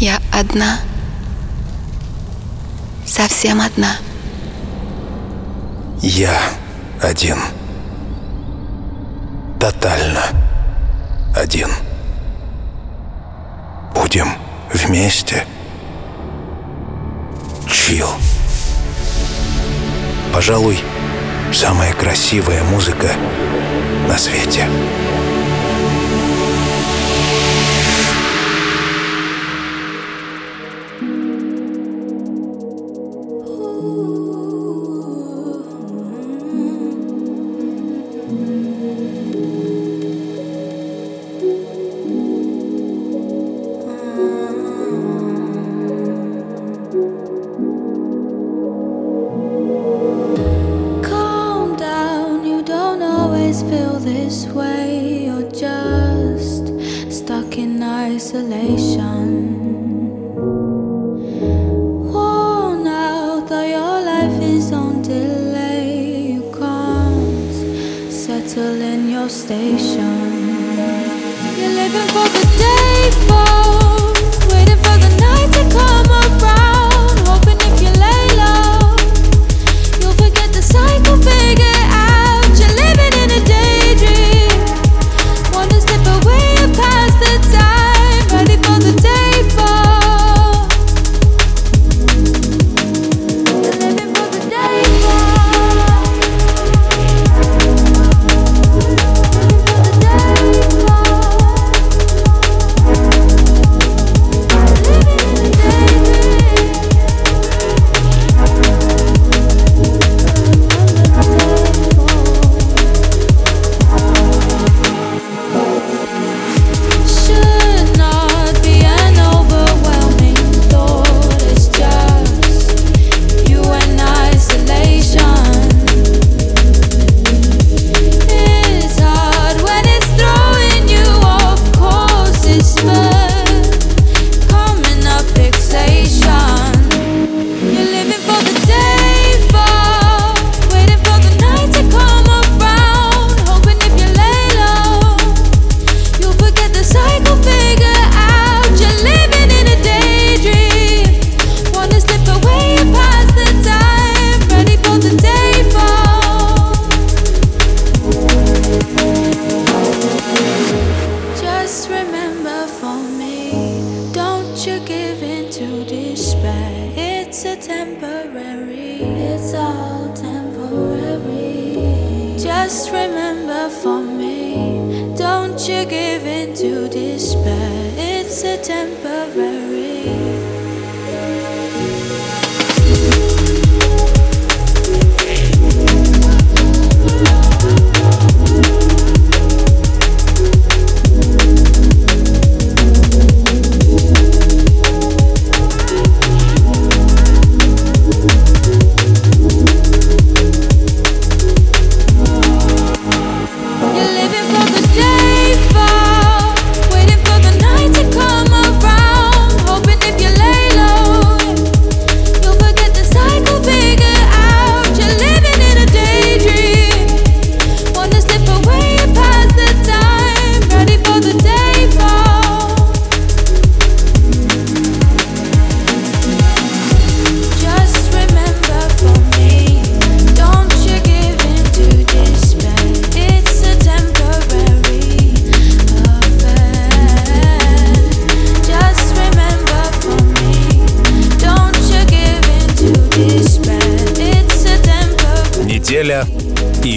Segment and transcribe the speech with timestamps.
[0.00, 0.78] Я одна.
[3.04, 3.98] Совсем одна.
[6.00, 6.32] Я
[7.02, 7.36] один.
[9.60, 10.22] Тотально
[11.36, 11.68] один.
[13.94, 14.28] Будем
[14.72, 15.44] вместе.
[17.68, 18.08] Чил.
[20.32, 20.78] Пожалуй,
[21.52, 23.10] самая красивая музыка
[24.08, 24.66] на свете.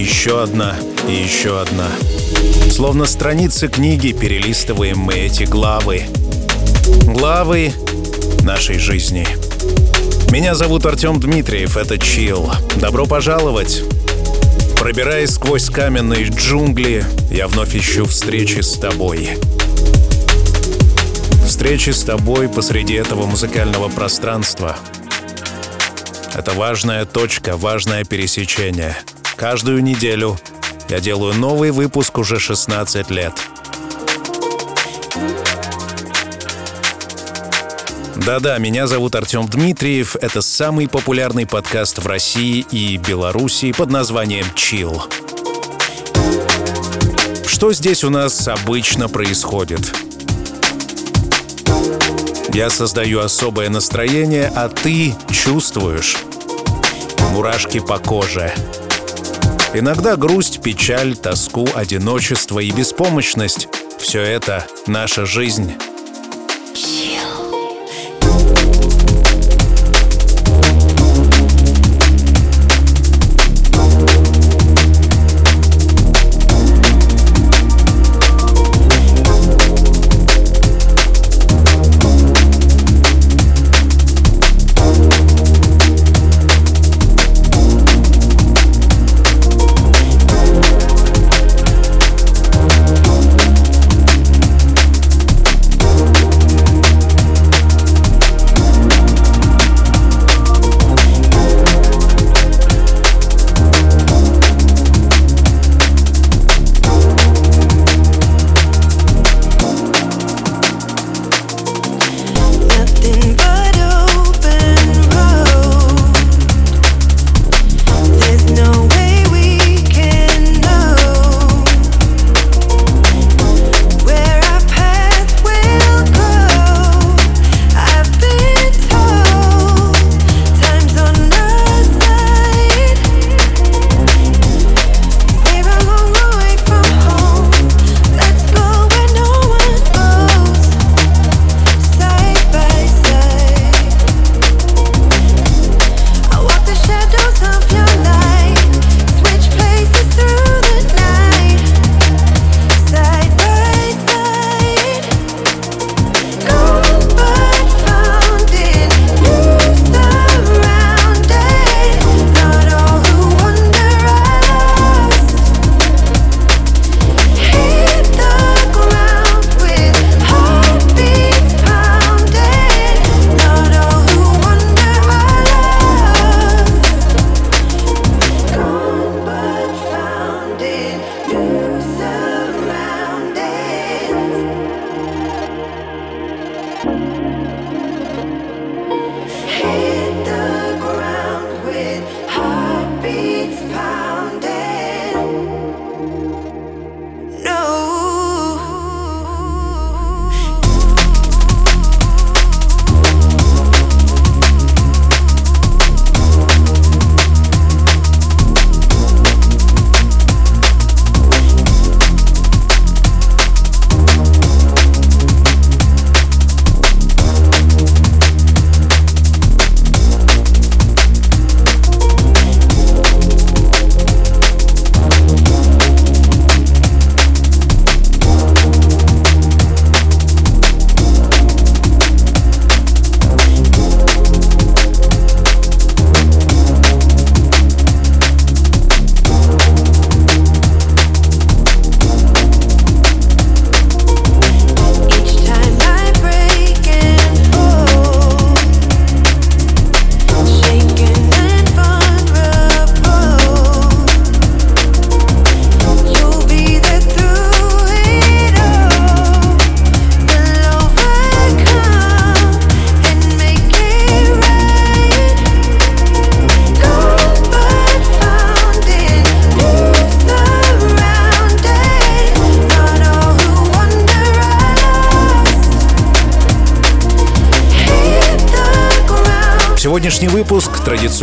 [0.03, 0.75] еще одна,
[1.08, 1.88] и еще одна.
[2.69, 6.03] Словно страницы книги перелистываем мы эти главы.
[7.05, 7.72] Главы
[8.41, 9.26] нашей жизни.
[10.29, 12.52] Меня зовут Артем Дмитриев, это Чил.
[12.76, 13.82] Добро пожаловать!
[14.78, 19.29] Пробираясь сквозь каменные джунгли, я вновь ищу встречи с тобой.
[21.46, 24.76] Встречи с тобой посреди этого музыкального пространства.
[26.35, 28.97] Это важная точка, важное пересечение—
[29.35, 30.38] Каждую неделю
[30.90, 33.34] я делаю новый выпуск уже 16 лет.
[38.16, 40.16] Да-да, меня зовут Артем Дмитриев.
[40.16, 45.03] Это самый популярный подкаст в России и Беларуси под названием «Чилл».
[47.46, 49.94] Что здесь у нас обычно происходит?
[52.53, 56.18] Я создаю особое настроение, а ты чувствуешь.
[57.32, 58.53] Мурашки по коже.
[59.75, 63.67] Иногда грусть, печаль, тоску, одиночество и беспомощность—
[63.97, 65.73] все это наша жизнь.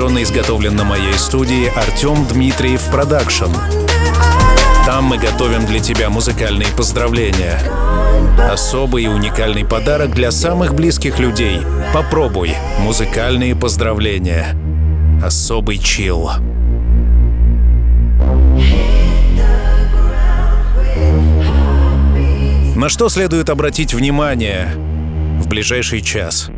[0.01, 3.53] Традиционно изготовлен на моей студии Артем Дмитриев Production.
[4.87, 7.61] Там мы готовим для тебя музыкальные поздравления.
[8.51, 11.61] Особый и уникальный подарок для самых близких людей.
[11.93, 14.57] Попробуй музыкальные поздравления.
[15.23, 16.31] Особый chill.
[22.75, 24.69] На что следует обратить внимание
[25.39, 26.51] в ближайший час?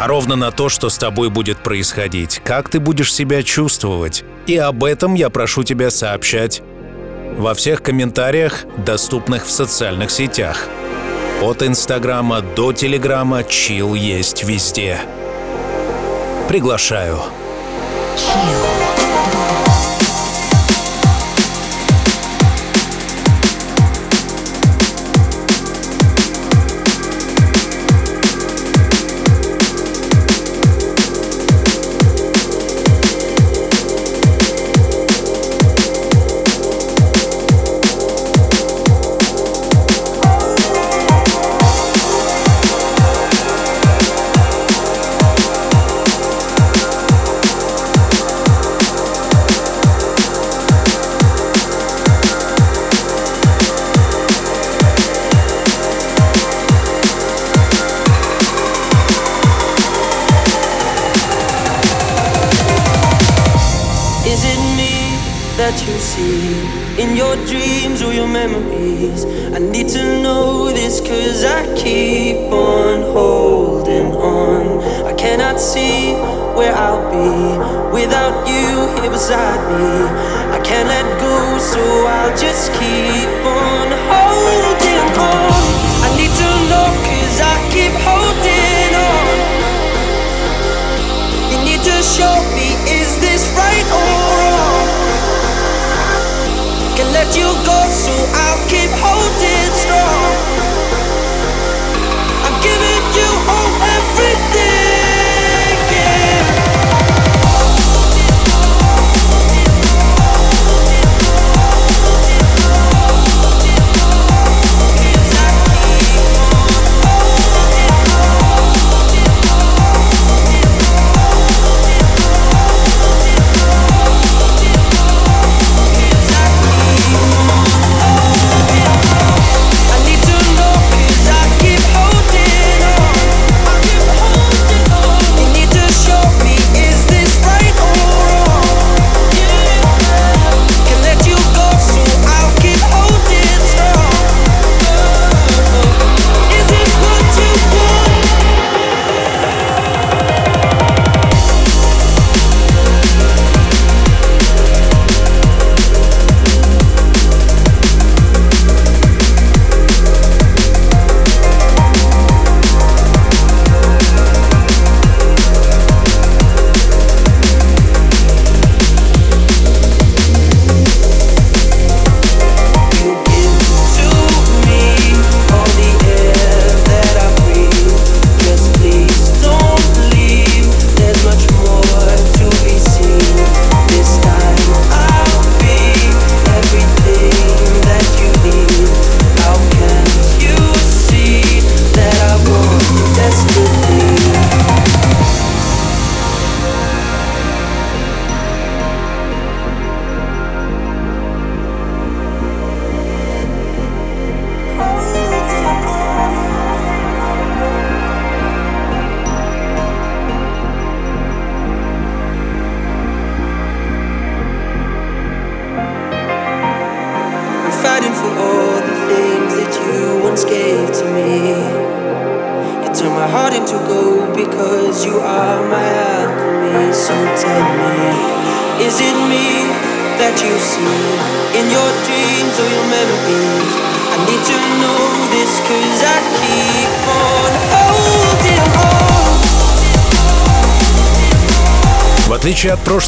[0.00, 4.24] А ровно на то, что с тобой будет происходить, как ты будешь себя чувствовать.
[4.46, 6.62] И об этом я прошу тебя сообщать
[7.36, 10.68] во всех комментариях, доступных в социальных сетях.
[11.42, 14.96] От Инстаграма до Телеграма чил есть везде.
[16.48, 17.18] Приглашаю.
[18.16, 18.69] Feels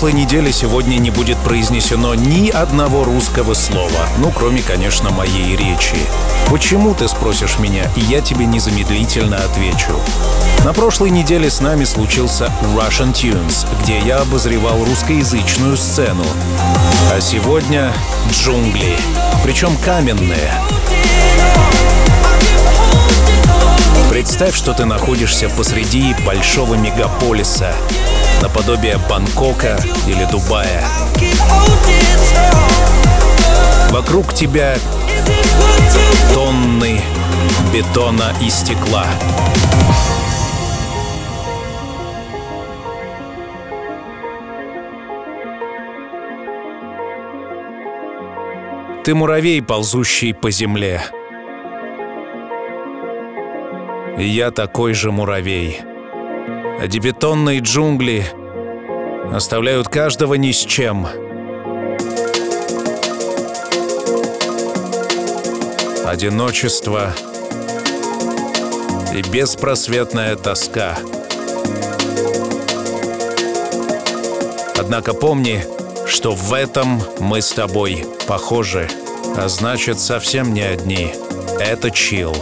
[0.02, 5.94] прошлой неделе сегодня не будет произнесено ни одного русского слова, ну, кроме, конечно, моей речи.
[6.48, 9.96] Почему, ты спросишь меня, и я тебе незамедлительно отвечу.
[10.64, 16.24] На прошлой неделе с нами случился Russian Tunes, где я обозревал русскоязычную сцену.
[17.12, 17.92] А сегодня
[18.28, 18.96] джунгли,
[19.44, 20.52] причем каменные.
[24.10, 27.72] Представь, что ты находишься посреди большого мегаполиса,
[28.42, 30.82] наподобие Бангкока или Дубая.
[33.90, 34.76] Вокруг тебя
[36.34, 37.00] тонны
[37.72, 39.06] бетона и стекла.
[49.04, 51.00] Ты муравей, ползущий по земле.
[54.16, 55.91] Я такой же муравей
[56.86, 58.26] дебетонные джунгли
[59.32, 61.06] оставляют каждого ни с чем.
[66.04, 67.14] Одиночество
[69.14, 70.98] и беспросветная тоска.
[74.76, 75.64] Однако помни,
[76.06, 78.88] что в этом мы с тобой похожи,
[79.36, 81.14] а значит совсем не одни.
[81.60, 82.34] Это чил.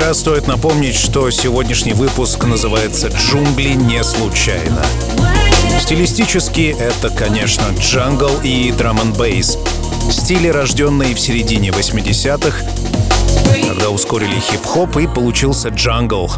[0.00, 4.82] Раз стоит напомнить, что сегодняшний выпуск называется «Джунгли не случайно».
[5.78, 9.58] Стилистически это, конечно, джангл и драм н бейс.
[10.10, 12.64] Стили, рожденные в середине 80-х,
[13.68, 16.30] когда ускорили хип-хоп и получился джангл.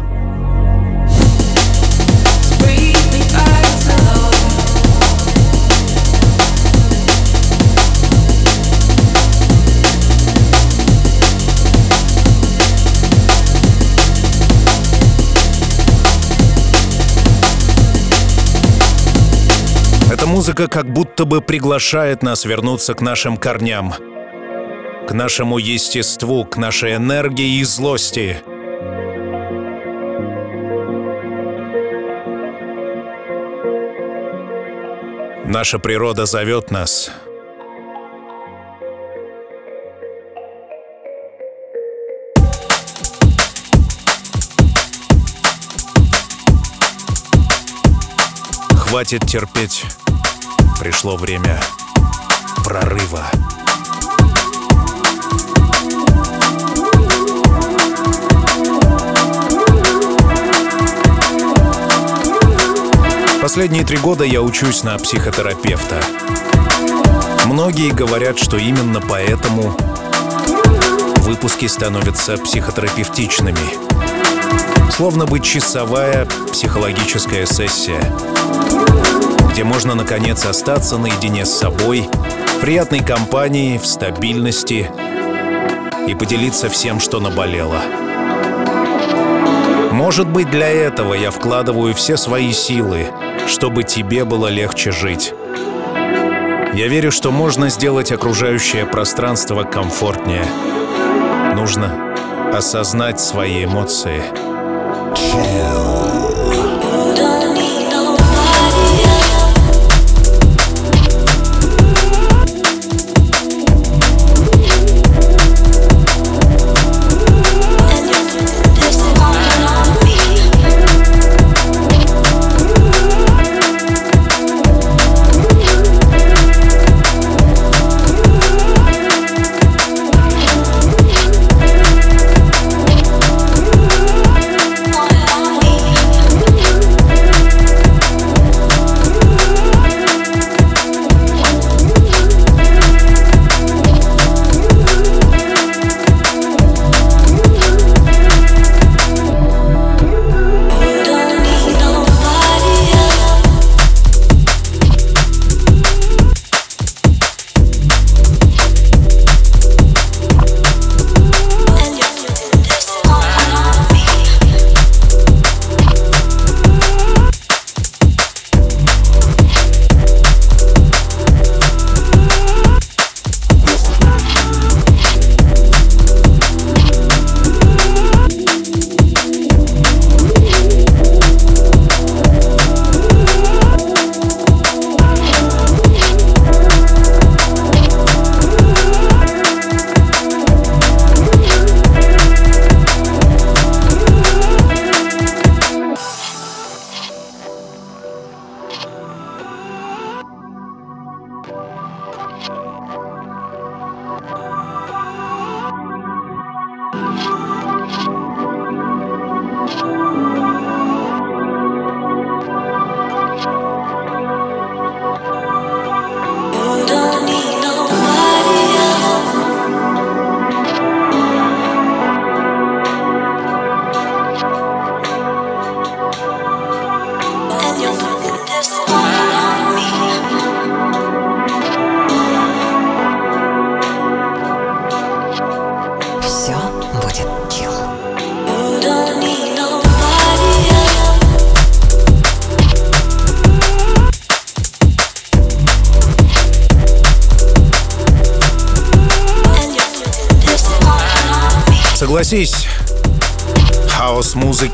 [20.23, 23.93] Эта музыка как будто бы приглашает нас вернуться к нашим корням,
[25.05, 28.37] к нашему естеству, к нашей энергии и злости.
[35.45, 37.11] Наша природа зовет нас.
[48.71, 49.83] Хватит терпеть.
[50.83, 51.57] Пришло время
[52.65, 53.23] прорыва.
[63.41, 66.03] Последние три года я учусь на психотерапевта.
[67.45, 69.77] Многие говорят, что именно поэтому
[71.19, 73.57] выпуски становятся психотерапевтичными.
[74.91, 78.03] Словно бы часовая психологическая сессия,
[79.53, 82.09] где можно наконец остаться наедине с собой,
[82.57, 84.89] в приятной компании, в стабильности
[86.07, 87.77] и поделиться всем, что наболело.
[89.91, 93.05] Может быть, для этого я вкладываю все свои силы,
[93.45, 95.35] чтобы тебе было легче жить.
[96.73, 100.47] Я верю, что можно сделать окружающее пространство комфортнее.
[101.53, 102.15] Нужно
[102.51, 104.23] осознать свои эмоции.
[105.13, 106.12] Don't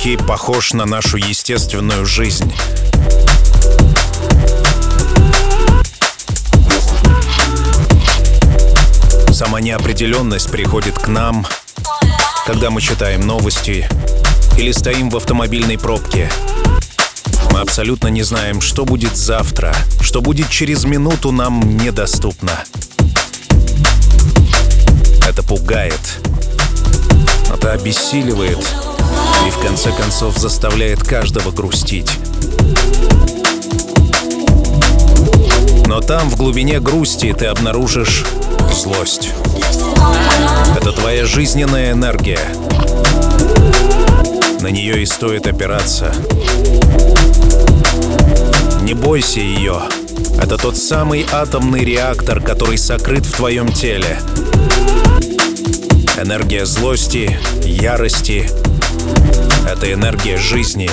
[0.09, 2.51] музыки похож на нашу естественную жизнь.
[9.31, 11.45] Сама неопределенность приходит к нам,
[12.45, 13.87] когда мы читаем новости
[14.57, 16.29] или стоим в автомобильной пробке.
[17.51, 22.63] Мы абсолютно не знаем, что будет завтра, что будет через минуту нам недоступно.
[25.27, 26.19] Это пугает,
[27.51, 28.88] это обессиливает
[29.49, 32.19] и в конце концов заставляет каждого грустить.
[35.87, 38.25] Но там, в глубине грусти, ты обнаружишь
[38.71, 39.31] злость.
[40.79, 42.39] Это твоя жизненная энергия.
[44.61, 46.13] На нее и стоит опираться.
[48.83, 49.81] Не бойся ее.
[50.39, 54.19] Это тот самый атомный реактор, который сокрыт в твоем теле.
[56.21, 58.47] Энергия злости, ярости—
[59.67, 60.89] это энергия жизни.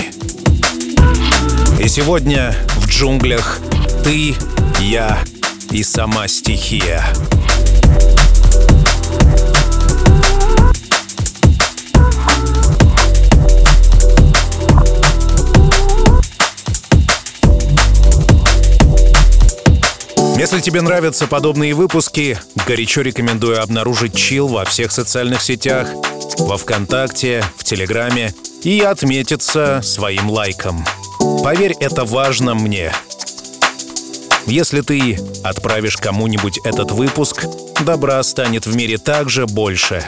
[1.79, 3.61] И сегодня в джунглях
[4.03, 4.35] ты,
[4.81, 5.19] я
[5.71, 7.05] и сама стихия.
[20.39, 25.89] Если тебе нравятся подобные выпуски, горячо рекомендую обнаружить Чил во всех социальных сетях,
[26.39, 28.35] во Вконтакте, в Телеграме
[28.67, 30.85] и отметиться своим лайком.
[31.45, 32.93] Поверь, это важно мне.
[34.47, 37.47] Если ты отправишь кому-нибудь этот выпуск,
[37.83, 40.05] добра станет в мире также больше.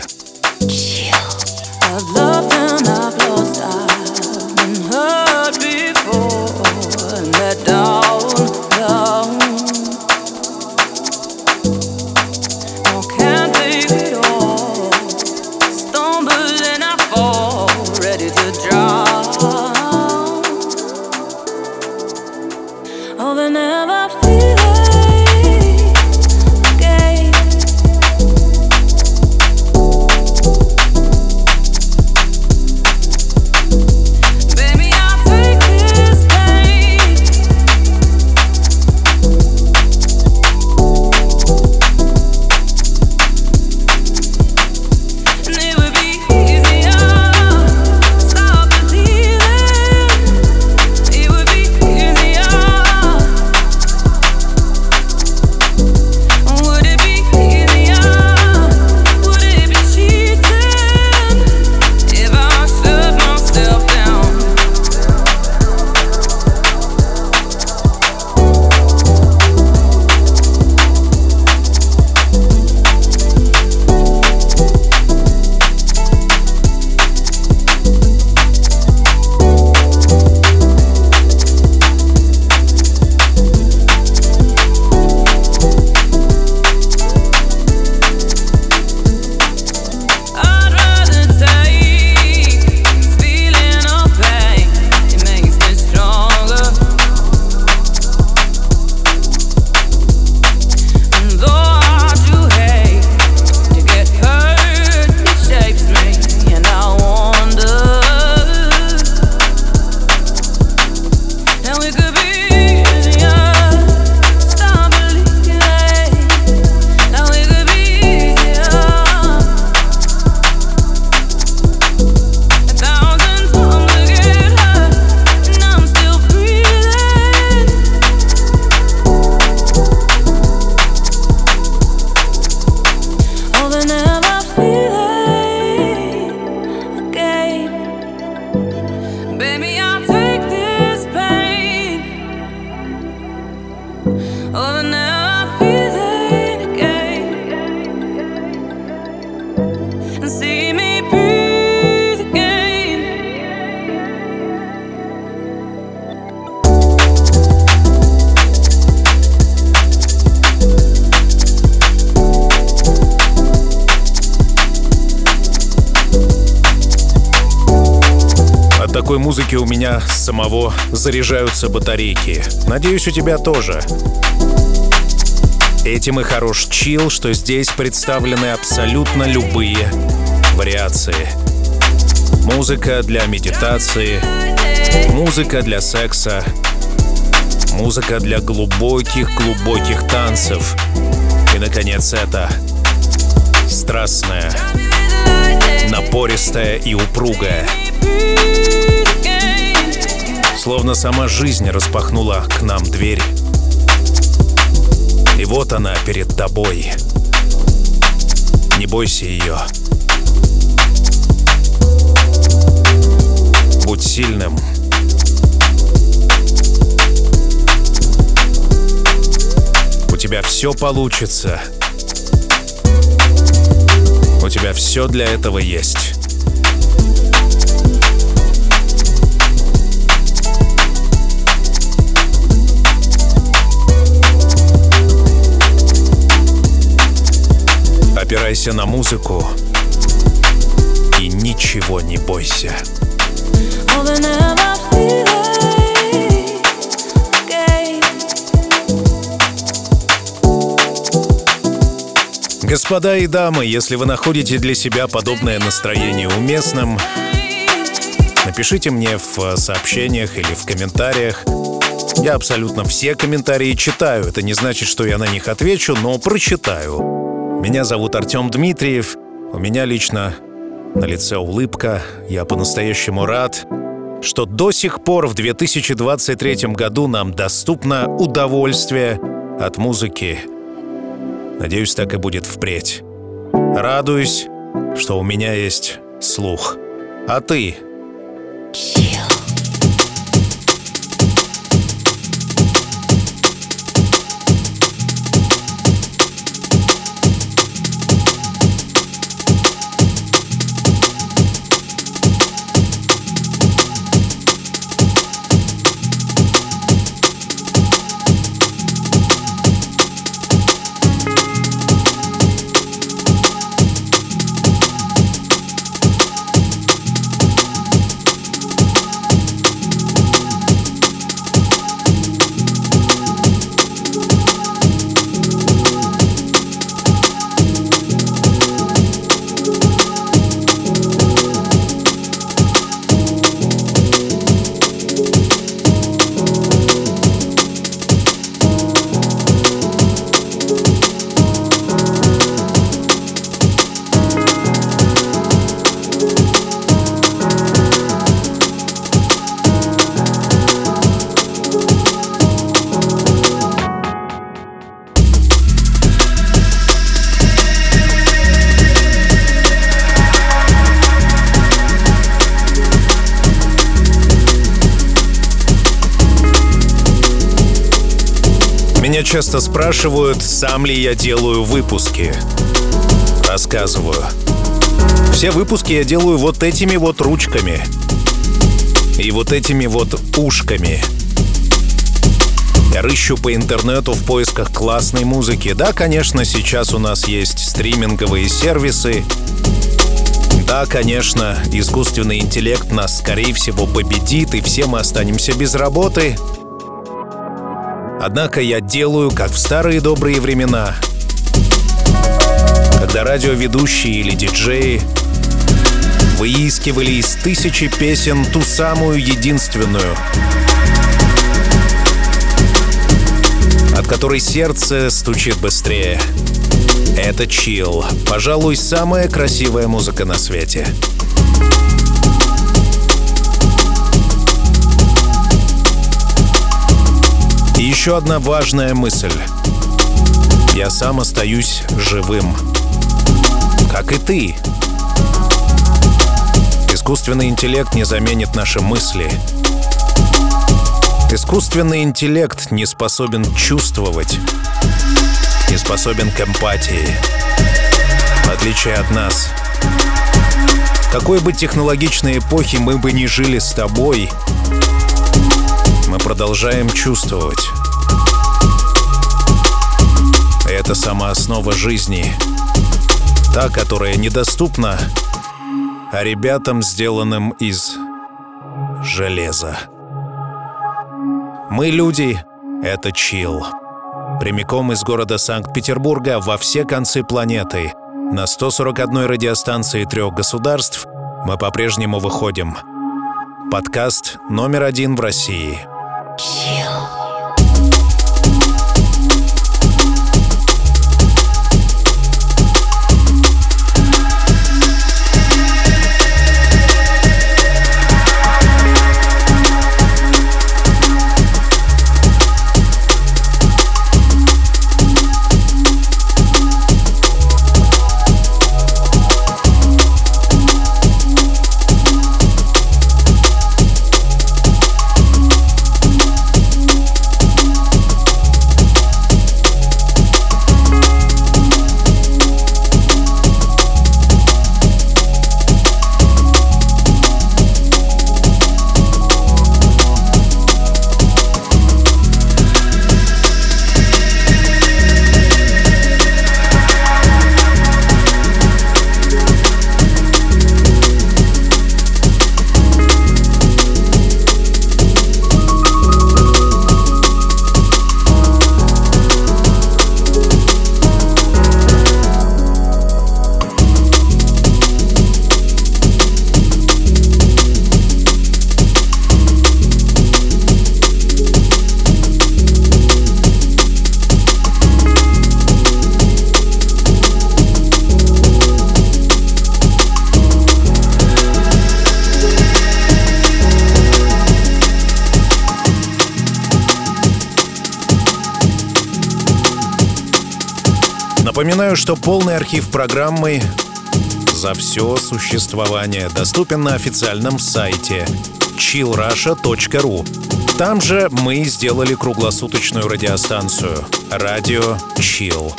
[170.39, 172.45] Самого заряжаются батарейки.
[172.69, 173.81] Надеюсь, у тебя тоже.
[175.85, 179.91] Этим и хорош чил, что здесь представлены абсолютно любые
[180.55, 181.27] вариации.
[182.45, 184.21] Музыка для медитации,
[185.09, 186.45] музыка для секса,
[187.73, 190.77] музыка для глубоких-глубоких танцев.
[191.53, 192.49] И, наконец, это
[193.69, 194.53] страстная,
[195.91, 197.67] Напористая и упругая.
[200.69, 203.23] Словно сама жизнь распахнула к нам дверь.
[205.39, 206.93] И вот она перед тобой.
[208.77, 209.57] Не бойся ее.
[213.87, 214.59] Будь сильным.
[220.13, 221.63] У тебя все получится.
[224.43, 226.18] У тебя все для этого есть.
[238.29, 239.43] Опирайся на музыку
[241.19, 242.77] и ничего не бойся.
[252.65, 256.99] Господа и дамы, если вы находите для себя подобное настроение уместным,
[258.45, 261.45] напишите мне в сообщениях или в комментариях.
[262.19, 264.27] Я абсолютно все комментарии читаю.
[264.27, 267.18] Это не значит, что я на них отвечу, но прочитаю.
[267.61, 269.17] Меня зовут Артем Дмитриев.
[269.53, 270.35] У меня лично
[270.95, 272.03] на лице улыбка.
[272.29, 273.67] Я по-настоящему рад,
[274.23, 279.21] что до сих пор в 2023 году нам доступно удовольствие
[279.59, 280.39] от музыки.
[281.59, 283.03] Надеюсь, так и будет впредь.
[283.53, 284.47] Радуюсь,
[284.97, 286.77] что у меня есть слух.
[287.27, 287.75] А ты?
[369.59, 372.33] Часто спрашивают, сам ли я делаю выпуски.
[373.49, 374.25] Рассказываю.
[375.33, 377.83] Все выпуски я делаю вот этими вот ручками.
[379.19, 381.03] И вот этими вот ушками.
[382.95, 385.73] Я рыщу по интернету в поисках классной музыки.
[385.73, 389.25] Да, конечно, сейчас у нас есть стриминговые сервисы.
[390.69, 396.37] Да, конечно, искусственный интеллект нас, скорее всего, победит, и все мы останемся без работы.
[398.31, 400.95] Однако я делаю, как в старые добрые времена,
[403.01, 405.01] когда радиоведущие или диджеи
[406.37, 410.15] выискивали из тысячи песен ту самую единственную,
[413.97, 416.21] от которой сердце стучит быстрее.
[417.17, 420.87] Это чил, пожалуй, самая красивая музыка на свете.
[427.89, 429.33] Еще одна важная мысль.
[430.75, 432.55] Я сам остаюсь живым.
[433.91, 434.57] Как и ты.
[436.93, 439.33] Искусственный интеллект не заменит наши мысли.
[441.33, 444.39] Искусственный интеллект не способен чувствовать,
[445.71, 447.17] не способен к эмпатии.
[448.45, 449.49] В отличие от нас.
[451.11, 454.31] Какой бы технологичной эпохе мы бы ни жили с тобой,
[456.07, 457.71] мы продолжаем чувствовать.
[460.71, 462.31] Это сама основа жизни.
[463.55, 464.99] Та, которая недоступна,
[466.13, 467.97] а ребятам, сделанным из
[469.03, 469.79] железа.
[471.71, 472.45] Мы люди—
[472.83, 473.67] это чил.
[474.41, 477.95] Прямиком из города Санкт-Петербурга во все концы планеты.
[478.31, 481.07] На 141 радиостанции трех государств
[481.47, 482.77] мы по-прежнему выходим.
[483.71, 485.79] Подкаст номер один в России.
[581.79, 583.63] Напоминаю, что полный архив программы
[584.53, 588.27] за все существование доступен на официальном сайте
[588.77, 590.27] chillrusha.ru.
[590.77, 595.73] Там же мы сделали круглосуточную радиостанцию «Радио Chill».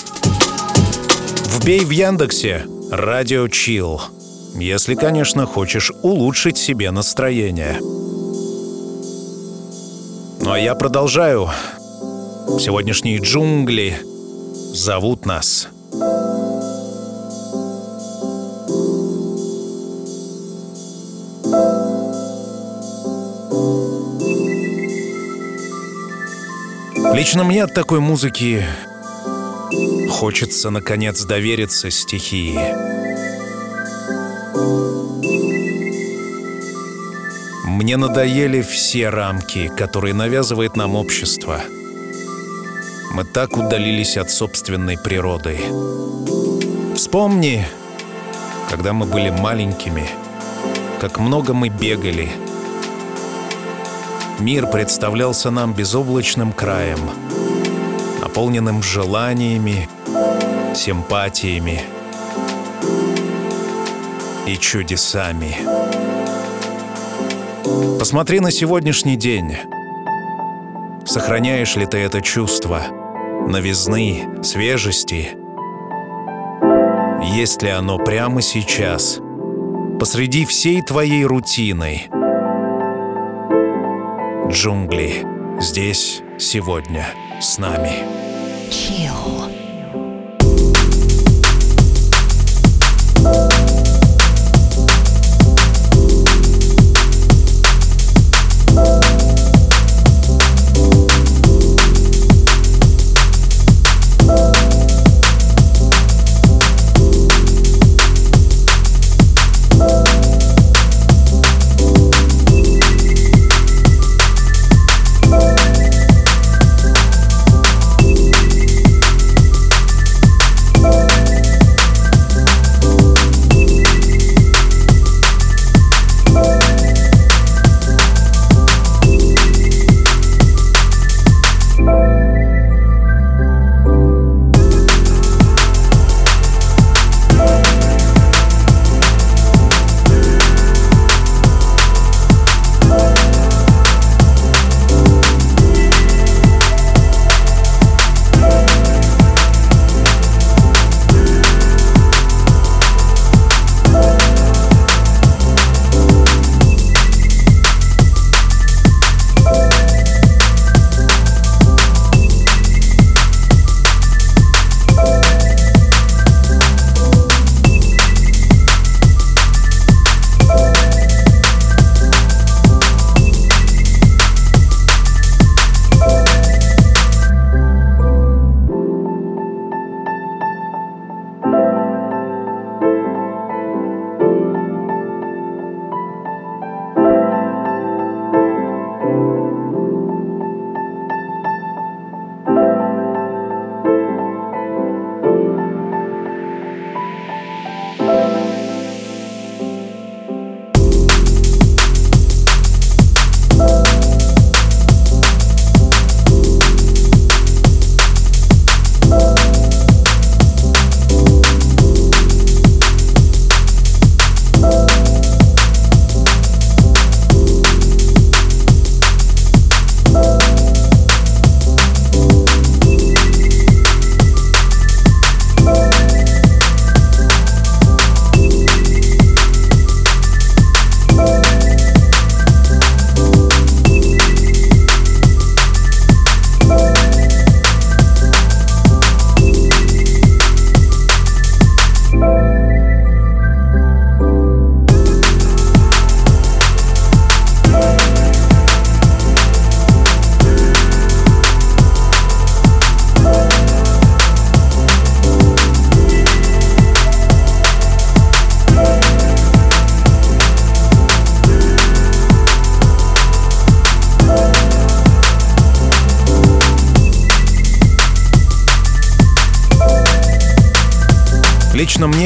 [1.57, 3.99] Вбей в Яндексе «Радио Chill»,
[4.55, 7.77] если, конечно, хочешь улучшить себе настроение.
[10.39, 11.49] Ну а я продолжаю.
[12.57, 13.99] Сегодняшние джунгли
[14.73, 15.67] зовут нас.
[27.19, 28.63] Лично мне от такой музыки
[30.09, 32.57] хочется, наконец, довериться стихии.
[37.67, 41.59] Мне надоели все рамки, которые навязывает нам общество.
[43.11, 45.59] Мы так удалились от собственной природы.
[46.95, 47.67] Вспомни,
[48.69, 50.07] когда мы были маленькими,
[51.01, 52.29] как много мы бегали—
[54.39, 56.99] Мир представлялся нам безоблачным краем,
[58.21, 59.89] наполненным желаниями,
[60.73, 61.81] симпатиями
[64.47, 65.57] и чудесами.
[67.99, 69.57] Посмотри на сегодняшний день.
[71.05, 72.81] Сохраняешь ли ты это чувство
[73.45, 75.31] новизны, свежести?
[77.35, 79.19] Есть ли оно прямо сейчас,
[79.99, 82.03] посреди всей твоей рутины—
[84.51, 85.25] Джунгли.
[85.61, 87.05] Здесь, сегодня,
[87.39, 87.91] с нами.
[88.71, 89.58] Chill.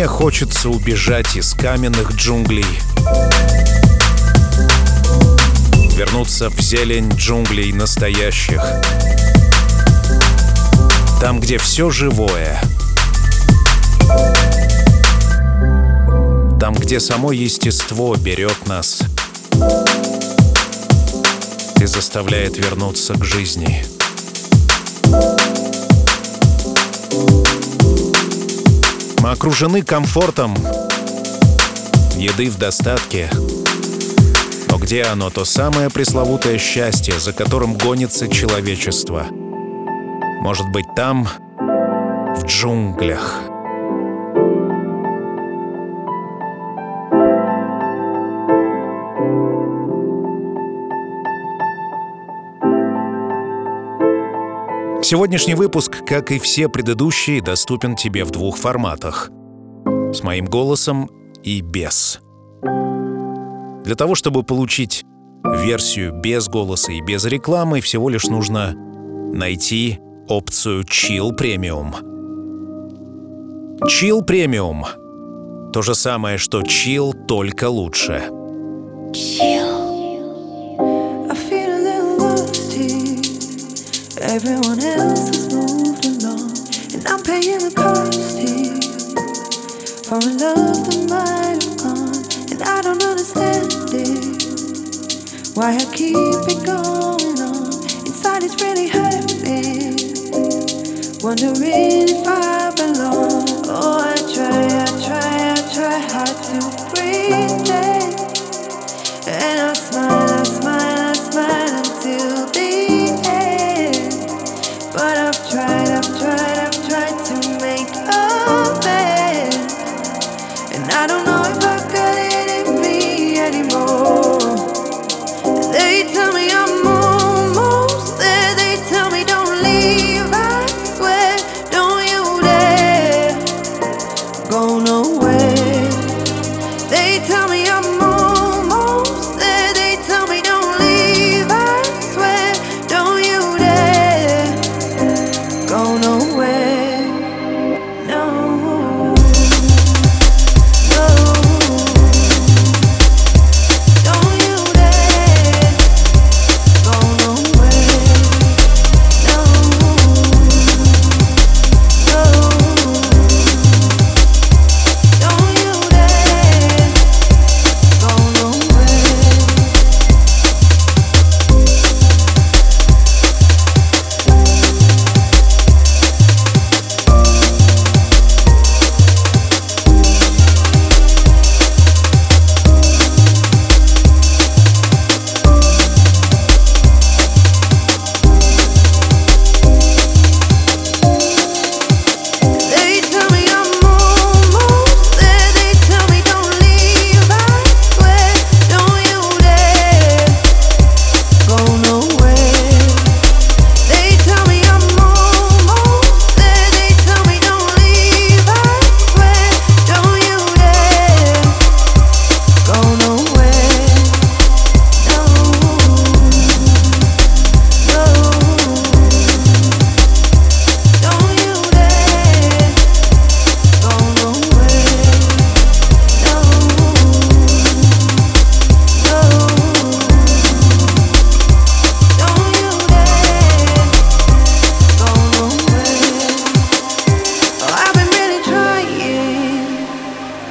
[0.03, 2.65] Мне хочется убежать из каменных джунглей.
[5.95, 8.61] Вернуться в зелень джунглей настоящих.
[11.21, 12.61] Там, где все живое
[16.59, 19.03] Там, где само естество берет нас
[21.79, 23.92] и заставляет вернуться к жизни.
[29.34, 30.53] Окружены комфортом,
[32.15, 33.31] еды в достатке.
[34.69, 39.25] Но где оно, то самое пресловутое счастье, за которым гонится человечество?
[40.41, 41.27] Может быть, там,
[41.57, 43.52] в джунглях.
[55.03, 59.29] Сегодняшний выпуск, как и все предыдущие, доступен тебе в двух форматах.
[60.13, 61.09] С моим голосом
[61.43, 62.21] и без.
[63.83, 65.03] Для того, чтобы получить
[65.43, 68.73] версию без голоса и без рекламы, всего лишь нужно
[69.33, 69.99] найти
[70.29, 71.91] опцию Chill Premium.
[73.83, 74.85] Chill Premium—
[75.73, 78.23] то же самое, что Chill, только лучше.
[79.15, 79.82] I
[84.26, 86.55] Everyone else has moved along,
[86.93, 88.80] and I'm paying the cost here
[90.07, 95.57] for a love that might have gone, and I don't understand it.
[95.57, 96.15] Why I keep
[96.47, 97.67] it going on
[98.07, 99.99] inside, it's really hurting.
[101.21, 103.43] Wondering if I belong.
[103.67, 105.99] Oh, I try, I try, I try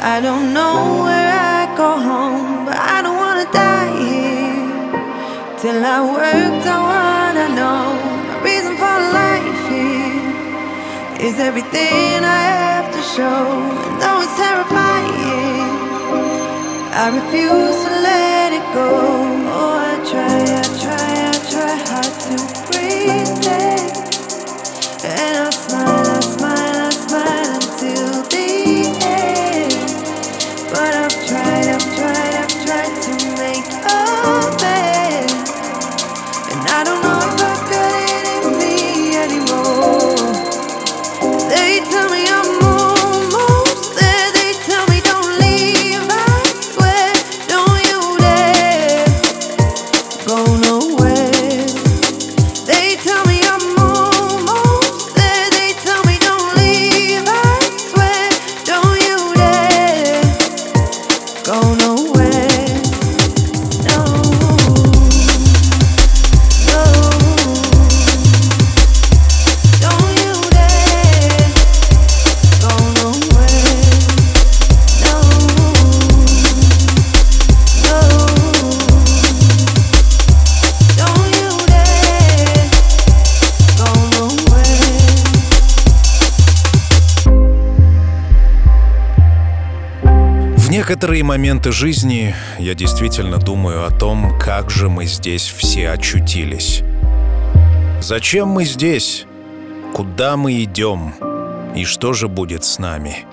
[0.05, 4.67] I don't know where I go home, but I don't wanna die here.
[5.61, 7.95] Till I worked out what I know.
[8.27, 13.47] My reason for life here is everything I have to show.
[13.87, 15.71] And though it's terrifying,
[17.03, 18.91] I refuse to let it go.
[19.55, 22.35] Oh, I try, I try, I try hard to
[22.73, 23.82] breathe.
[91.03, 96.85] Некоторые моменты жизни я действительно думаю о том, как же мы здесь все очутились.
[98.01, 99.27] Зачем мы здесь?
[99.93, 101.13] Куда мы идем?
[101.75, 103.25] И что же будет с нами?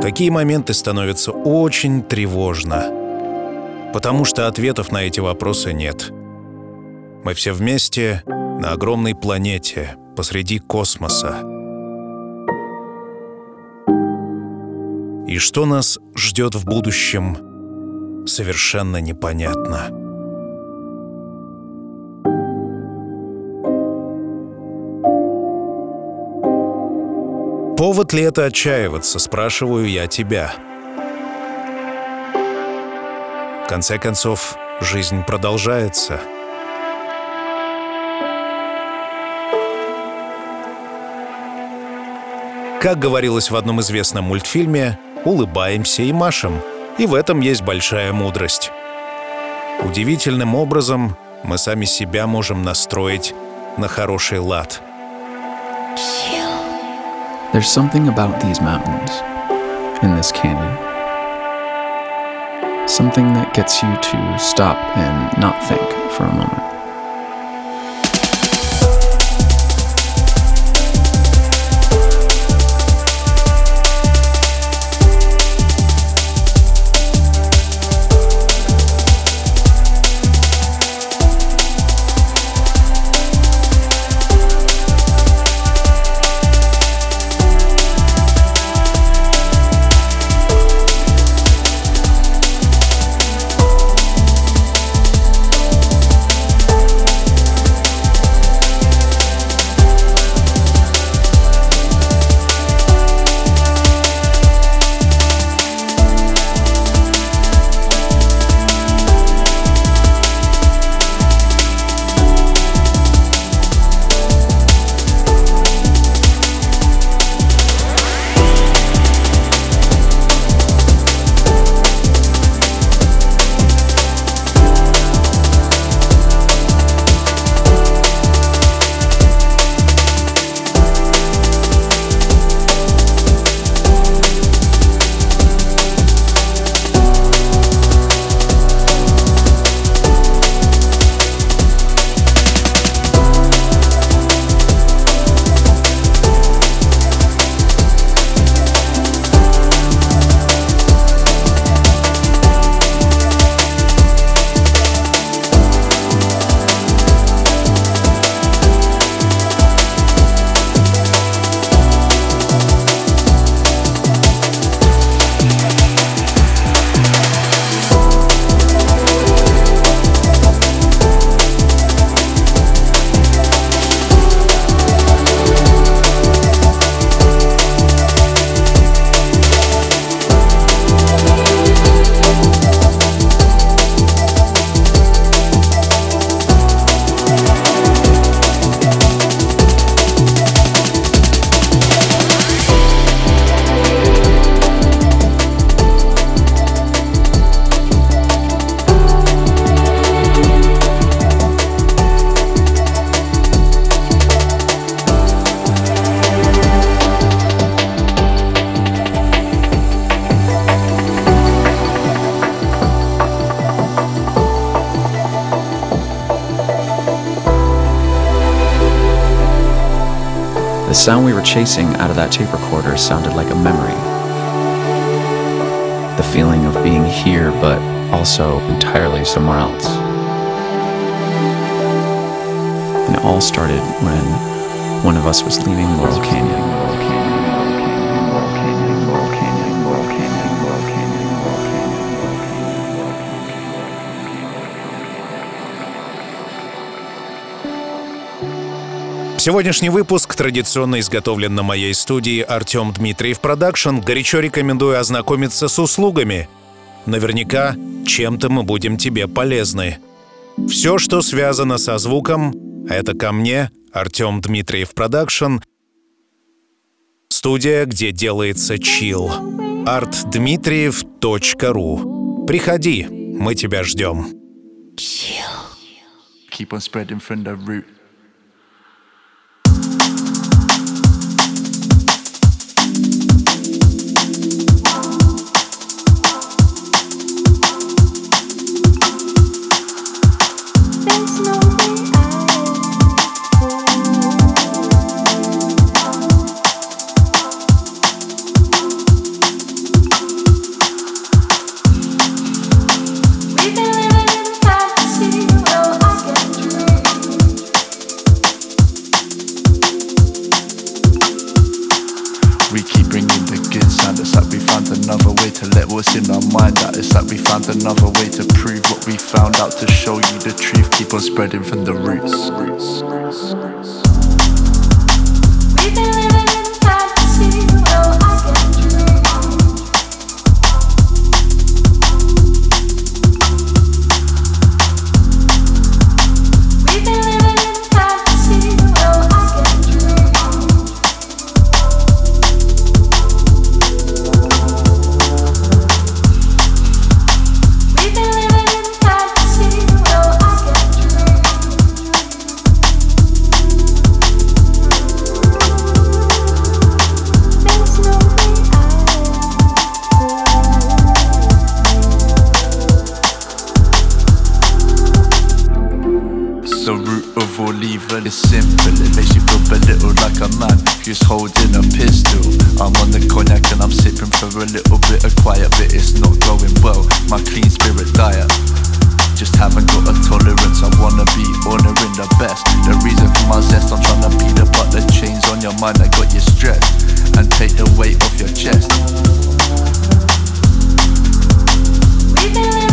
[0.00, 6.12] Такие моменты становятся очень тревожно, потому что ответов на эти вопросы нет.
[7.24, 11.53] Мы все вместе на огромной планете посреди космоса.
[15.26, 19.88] И что нас ждет в будущем, совершенно непонятно.
[27.76, 30.54] Повод ли это отчаиваться, спрашиваю я тебя.
[33.64, 36.20] В конце концов, жизнь продолжается.
[42.80, 46.60] Как говорилось в одном известном мультфильме, улыбаемся и машем.
[46.98, 48.70] И в этом есть большая мудрость.
[49.82, 53.34] Удивительным образом мы сами себя можем настроить
[53.76, 54.80] на хороший лад.
[57.52, 59.12] There's something about these mountains,
[60.02, 60.76] in this canyon.
[62.88, 66.73] Something that gets you to stop and not think for a moment.
[221.04, 223.92] Sound we were chasing out of that tape recorder sounded like a memory.
[226.16, 227.78] The feeling of being here, but
[228.10, 229.86] also entirely somewhere else.
[233.04, 236.73] And it all started when one of us was leaving Laurel Canyon.
[249.38, 253.98] Сегодняшний выпуск традиционно изготовлен на моей студии Артем Дмитриев Production.
[253.98, 256.48] Горячо рекомендую ознакомиться с услугами.
[257.06, 257.76] Наверняка
[258.06, 259.98] чем-то мы будем тебе полезны.
[260.68, 265.56] Все, что связано со звуком, это ко мне, Артем Дмитриев Production.
[267.28, 269.30] Студия, где делается chill.
[269.84, 274.28] artdmitriev.ru Приходи, мы тебя ждем.
[276.50, 277.84] keep on spreading from the root.
[319.56, 320.90] Found to show you the truth.
[320.90, 323.93] Keep on spreading from the roots.
[367.54, 370.74] evil, evil is simple It makes you feel belittled like a man
[371.06, 372.42] who's holding a pistol
[372.82, 376.18] I'm on the cognac and I'm sipping for a little bit of quiet But it's
[376.18, 378.50] not going well, my clean spirit diet
[379.34, 380.78] just haven't got a tolerance.
[380.78, 382.62] I wanna be honoring the best.
[382.86, 385.98] The reason for my zest, I'm trying to beat up the chains on your mind
[385.98, 388.94] that got you stressed and take the weight off your chest.
[392.30, 392.83] We've been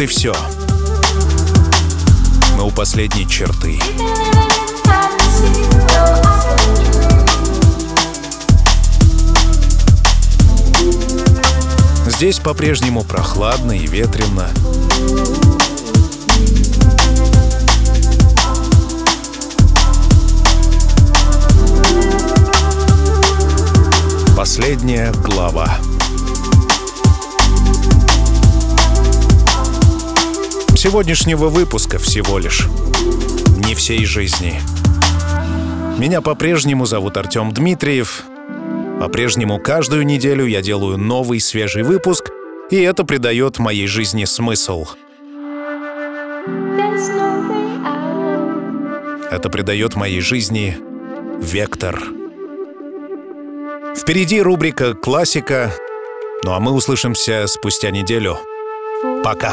[0.00, 0.34] И все.
[2.56, 3.78] Мы у последней черты.
[12.06, 14.48] Здесь по-прежнему прохладно и ветрено.
[24.34, 25.76] Последняя глава.
[30.80, 32.66] Сегодняшнего выпуска всего лишь.
[33.66, 34.58] Не всей жизни.
[35.98, 38.22] Меня по-прежнему зовут Артем Дмитриев.
[38.98, 42.30] По-прежнему каждую неделю я делаю новый свежий выпуск,
[42.70, 44.86] и это придает моей жизни смысл.
[49.30, 50.78] Это придает моей жизни
[51.42, 52.02] вектор.
[53.94, 55.74] Впереди рубрика «Классика»,
[56.42, 58.38] ну а мы услышимся спустя неделю.
[59.22, 59.52] Пока.